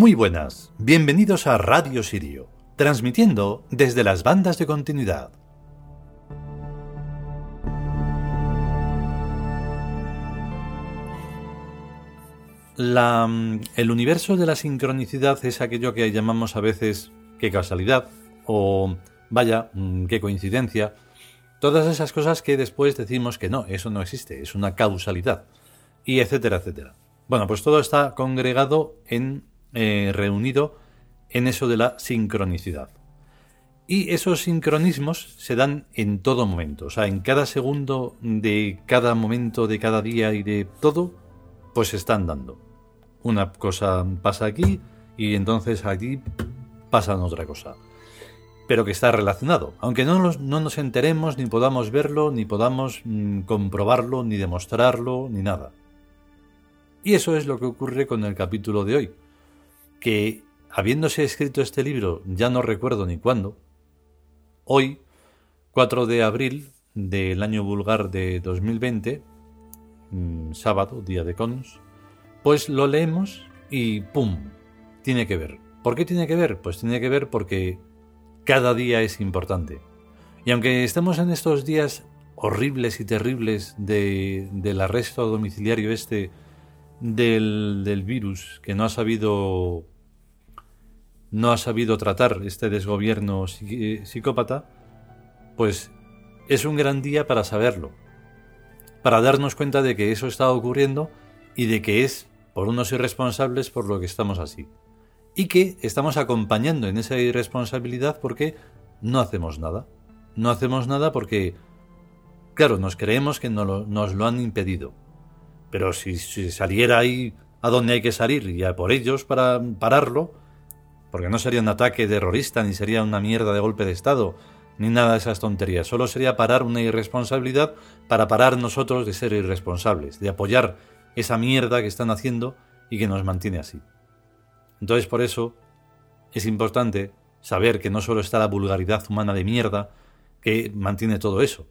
[0.00, 5.30] Muy buenas, bienvenidos a Radio Sirio, transmitiendo desde las bandas de continuidad.
[12.78, 18.08] Mm, el universo de la sincronicidad es aquello que llamamos a veces qué casualidad
[18.46, 18.96] o
[19.28, 20.94] vaya, mm, qué coincidencia.
[21.60, 25.44] Todas esas cosas que después decimos que no, eso no existe, es una causalidad.
[26.06, 26.94] Y etcétera, etcétera.
[27.28, 30.78] Bueno, pues todo está congregado en, eh, reunido
[31.28, 32.90] en eso de la sincronicidad.
[33.86, 39.14] Y esos sincronismos se dan en todo momento, o sea, en cada segundo de cada
[39.16, 41.12] momento de cada día y de todo,
[41.74, 42.56] pues se están dando.
[43.22, 44.80] Una cosa pasa aquí
[45.16, 46.20] y entonces allí
[46.90, 47.74] pasa otra cosa.
[48.68, 53.02] Pero que está relacionado, aunque no nos, no nos enteremos, ni podamos verlo, ni podamos
[53.04, 55.72] mm, comprobarlo, ni demostrarlo, ni nada.
[57.02, 59.10] Y eso es lo que ocurre con el capítulo de hoy,
[60.00, 63.56] que habiéndose escrito este libro, ya no recuerdo ni cuándo,
[64.64, 65.00] hoy,
[65.72, 69.22] 4 de abril del año vulgar de 2020,
[70.10, 71.80] mm, sábado, día de Cons,
[72.42, 74.50] pues lo leemos y ¡pum!
[75.02, 75.58] Tiene que ver.
[75.82, 76.60] ¿Por qué tiene que ver?
[76.60, 77.78] Pues tiene que ver porque
[78.44, 79.80] cada día es importante.
[80.44, 86.30] Y aunque estemos en estos días horribles y terribles de, del arresto domiciliario este
[87.00, 89.84] del, del virus que no ha sabido
[91.30, 94.68] no ha sabido tratar este desgobierno psicópata,
[95.56, 95.90] pues
[96.48, 97.92] es un gran día para saberlo,
[99.02, 101.10] para darnos cuenta de que eso está ocurriendo
[101.54, 104.68] y de que es por unos irresponsables por lo que estamos así.
[105.36, 108.56] Y que estamos acompañando en esa irresponsabilidad porque
[109.00, 109.86] no hacemos nada.
[110.34, 111.54] No hacemos nada porque,
[112.54, 114.92] claro, nos creemos que nos lo han impedido.
[115.70, 120.34] Pero si, saliera ahí a donde hay que salir y a por ellos para pararlo,
[121.10, 124.36] porque no sería un ataque terrorista, ni sería una mierda de golpe de Estado,
[124.78, 125.86] ni nada de esas tonterías.
[125.86, 127.74] Solo sería parar una irresponsabilidad
[128.08, 130.78] para parar nosotros de ser irresponsables, de apoyar
[131.16, 132.56] esa mierda que están haciendo
[132.88, 133.80] y que nos mantiene así.
[134.80, 135.54] Entonces por eso
[136.32, 139.90] es importante saber que no solo está la vulgaridad humana de mierda
[140.40, 141.66] que mantiene todo eso,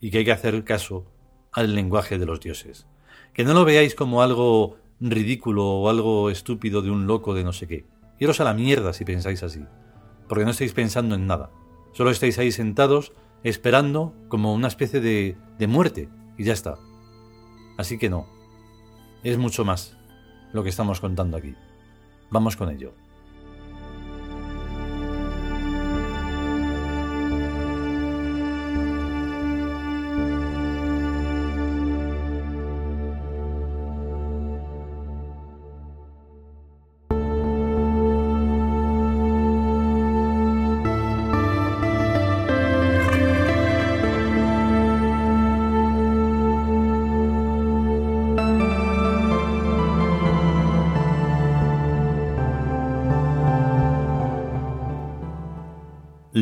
[0.00, 1.06] y que hay que hacer caso
[1.52, 2.86] al lenguaje de los dioses.
[3.32, 7.52] Que no lo veáis como algo ridículo o algo estúpido de un loco de no
[7.52, 7.84] sé qué.
[8.18, 9.64] Iros a la mierda si pensáis así,
[10.28, 11.50] porque no estáis pensando en nada.
[11.92, 13.12] Solo estáis ahí sentados
[13.44, 16.78] esperando como una especie de, de muerte y ya está.
[17.76, 18.26] Así que no,
[19.22, 19.96] es mucho más
[20.52, 21.54] lo que estamos contando aquí.
[22.30, 22.92] Vamos con ello.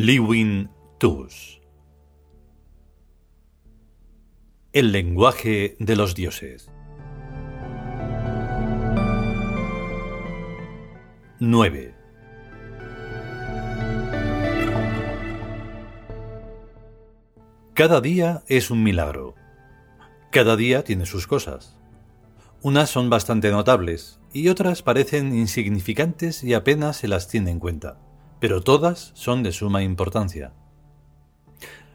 [0.07, 0.69] Liwin
[0.99, 1.59] Tus
[4.71, 6.71] El lenguaje de los dioses
[11.41, 11.93] 9.
[17.73, 19.35] Cada día es un milagro.
[20.31, 21.77] Cada día tiene sus cosas.
[22.61, 28.06] Unas son bastante notables y otras parecen insignificantes y apenas se las tiene en cuenta
[28.39, 30.53] pero todas son de suma importancia.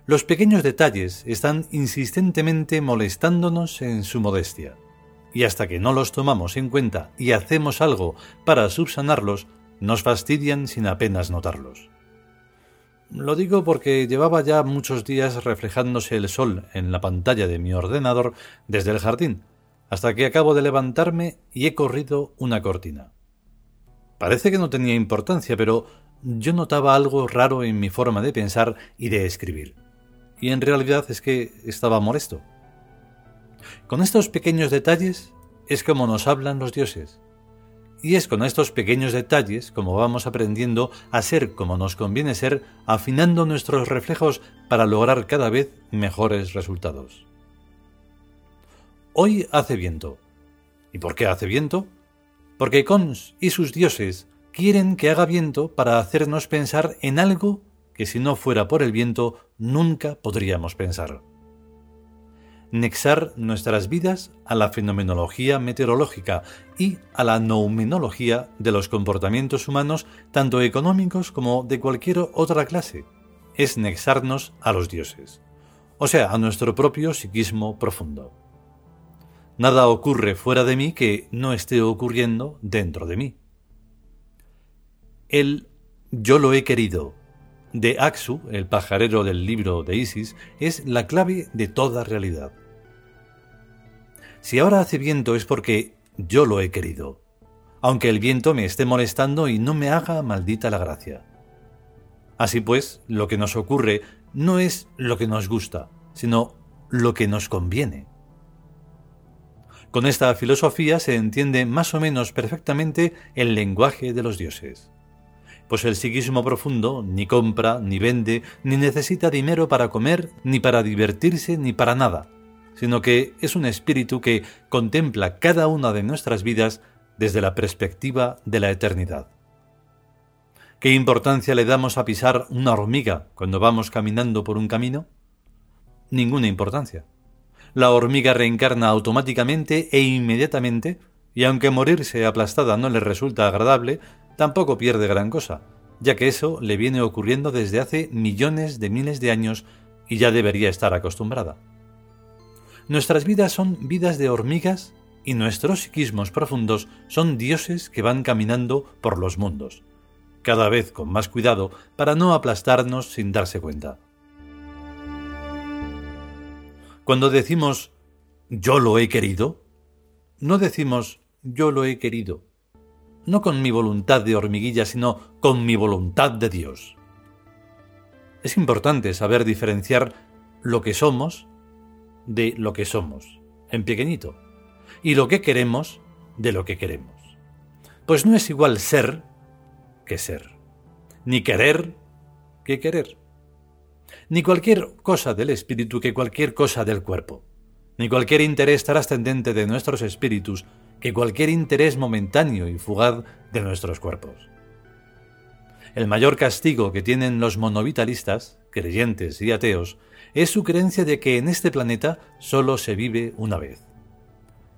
[0.06, 4.74] Los pequeños detalles están insistentemente molestándonos en su modestia,
[5.32, 9.46] y hasta que no los tomamos en cuenta y hacemos algo para subsanarlos,
[9.80, 11.88] nos fastidian sin apenas notarlos.
[13.10, 17.74] Lo digo porque llevaba ya muchos días reflejándose el sol en la pantalla de mi
[17.74, 18.32] ordenador
[18.68, 19.44] desde el jardín,
[19.90, 23.12] hasta que acabo de levantarme y he corrido una cortina.
[24.18, 25.86] Parece que no tenía importancia, pero
[26.22, 29.74] yo notaba algo raro en mi forma de pensar y de escribir.
[30.40, 32.40] Y en realidad es que estaba molesto.
[33.86, 35.32] Con estos pequeños detalles
[35.68, 37.20] es como nos hablan los dioses.
[38.02, 42.64] Y es con estos pequeños detalles como vamos aprendiendo a ser como nos conviene ser,
[42.86, 47.24] afinando nuestros reflejos para lograr cada vez mejores resultados.
[49.12, 50.18] Hoy hace viento.
[50.92, 51.86] ¿Y por qué hace viento?
[52.58, 57.62] Porque Cons y sus dioses quieren que haga viento para hacernos pensar en algo
[57.94, 61.22] que si no fuera por el viento nunca podríamos pensar.
[62.70, 66.42] nexar nuestras vidas a la fenomenología meteorológica
[66.78, 73.04] y a la noumenología de los comportamientos humanos, tanto económicos como de cualquier otra clase.
[73.56, 75.42] Es nexarnos a los dioses,
[75.98, 78.32] o sea, a nuestro propio psiquismo profundo.
[79.58, 83.41] Nada ocurre fuera de mí que no esté ocurriendo dentro de mí.
[85.32, 85.66] El
[86.10, 87.14] yo lo he querido
[87.72, 92.52] de Axu, el pajarero del libro de Isis, es la clave de toda realidad.
[94.42, 97.22] Si ahora hace viento es porque yo lo he querido,
[97.80, 101.24] aunque el viento me esté molestando y no me haga maldita la gracia.
[102.36, 104.02] Así pues, lo que nos ocurre
[104.34, 106.58] no es lo que nos gusta, sino
[106.90, 108.06] lo que nos conviene.
[109.90, 114.91] Con esta filosofía se entiende más o menos perfectamente el lenguaje de los dioses
[115.72, 120.82] pues el psiquismo profundo ni compra, ni vende, ni necesita dinero para comer, ni para
[120.82, 122.28] divertirse, ni para nada,
[122.74, 126.82] sino que es un espíritu que contempla cada una de nuestras vidas
[127.16, 129.28] desde la perspectiva de la eternidad.
[130.78, 135.06] ¿Qué importancia le damos a pisar una hormiga cuando vamos caminando por un camino?
[136.10, 137.06] Ninguna importancia.
[137.72, 140.98] La hormiga reencarna automáticamente e inmediatamente,
[141.34, 144.00] y aunque morirse aplastada no le resulta agradable,
[144.36, 145.62] tampoco pierde gran cosa,
[146.00, 149.64] ya que eso le viene ocurriendo desde hace millones de miles de años
[150.08, 151.56] y ya debería estar acostumbrada.
[152.88, 154.92] Nuestras vidas son vidas de hormigas
[155.24, 159.82] y nuestros psiquismos profundos son dioses que van caminando por los mundos,
[160.42, 163.98] cada vez con más cuidado para no aplastarnos sin darse cuenta.
[167.04, 167.92] Cuando decimos
[168.50, 169.62] yo lo he querido,
[170.40, 172.42] no decimos yo lo he querido,
[173.26, 176.96] no con mi voluntad de hormiguilla, sino con mi voluntad de Dios.
[178.42, 180.14] Es importante saber diferenciar
[180.62, 181.46] lo que somos
[182.26, 183.40] de lo que somos,
[183.70, 184.36] en pequeñito,
[185.02, 186.00] y lo que queremos
[186.38, 187.36] de lo que queremos.
[188.06, 189.22] Pues no es igual ser
[190.06, 190.50] que ser,
[191.24, 191.94] ni querer
[192.64, 193.16] que querer,
[194.28, 197.44] ni cualquier cosa del espíritu que cualquier cosa del cuerpo,
[197.98, 200.64] ni cualquier interés trascendente de nuestros espíritus
[201.02, 204.48] que cualquier interés momentáneo y fugaz de nuestros cuerpos.
[205.96, 209.98] El mayor castigo que tienen los monovitalistas, creyentes y ateos,
[210.32, 213.84] es su creencia de que en este planeta solo se vive una vez.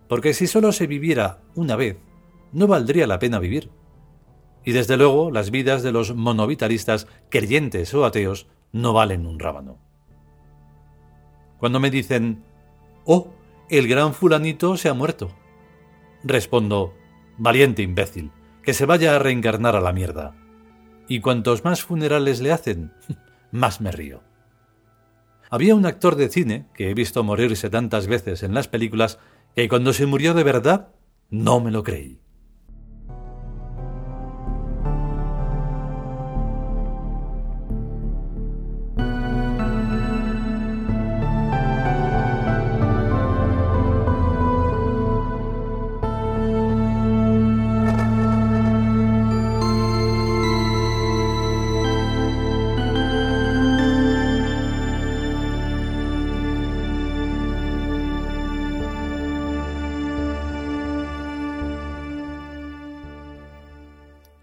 [0.08, 1.98] Porque si solo se viviera una vez,
[2.52, 3.68] no valdría la pena vivir.
[4.64, 9.78] Y desde luego las vidas de los monovitalistas, creyentes o ateos, no valen un rábano.
[11.58, 12.42] Cuando me dicen,
[13.04, 13.28] oh,
[13.68, 15.30] el gran fulanito se ha muerto,
[16.24, 16.94] Respondo,
[17.36, 18.32] valiente imbécil,
[18.62, 20.34] que se vaya a reencarnar a la mierda.
[21.06, 22.93] Y cuantos más funerales le hacen,
[23.50, 24.22] más me río.
[25.50, 29.19] Había un actor de cine que he visto morirse tantas veces en las películas
[29.54, 30.88] que cuando se murió de verdad
[31.28, 32.23] no me lo creí.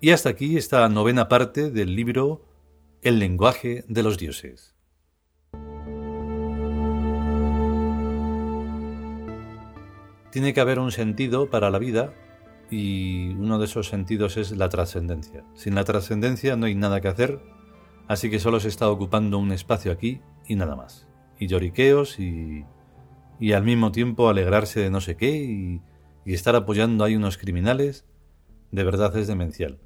[0.03, 2.43] Y hasta aquí esta novena parte del libro
[3.03, 4.73] El lenguaje de los dioses.
[10.31, 12.15] Tiene que haber un sentido para la vida
[12.71, 15.43] y uno de esos sentidos es la trascendencia.
[15.53, 17.39] Sin la trascendencia no hay nada que hacer,
[18.07, 21.07] así que solo se está ocupando un espacio aquí y nada más.
[21.37, 22.65] Y lloriqueos y,
[23.39, 25.83] y al mismo tiempo alegrarse de no sé qué y,
[26.25, 28.07] y estar apoyando a unos criminales,
[28.71, 29.77] de verdad es demencial.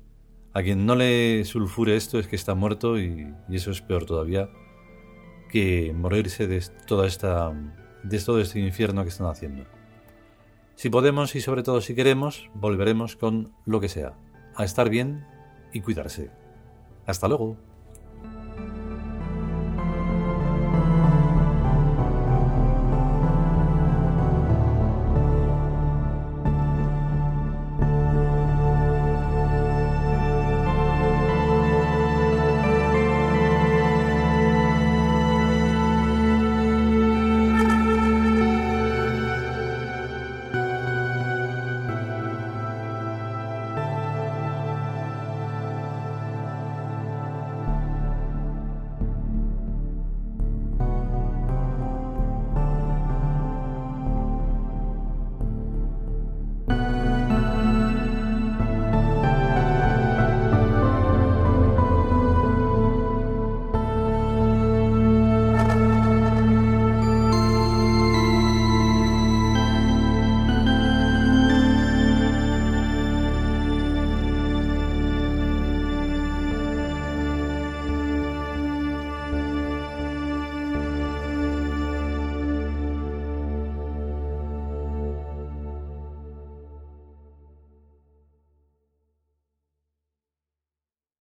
[0.55, 4.49] A quien no le sulfure esto es que está muerto y, eso es peor todavía
[5.49, 7.51] que morirse de toda esta
[8.03, 9.65] de todo este infierno que están haciendo.
[10.75, 14.13] Si podemos y sobre todo si queremos, volveremos con lo que sea,
[14.55, 15.27] a estar bien
[15.73, 16.31] y cuidarse.
[17.05, 17.57] Hasta luego.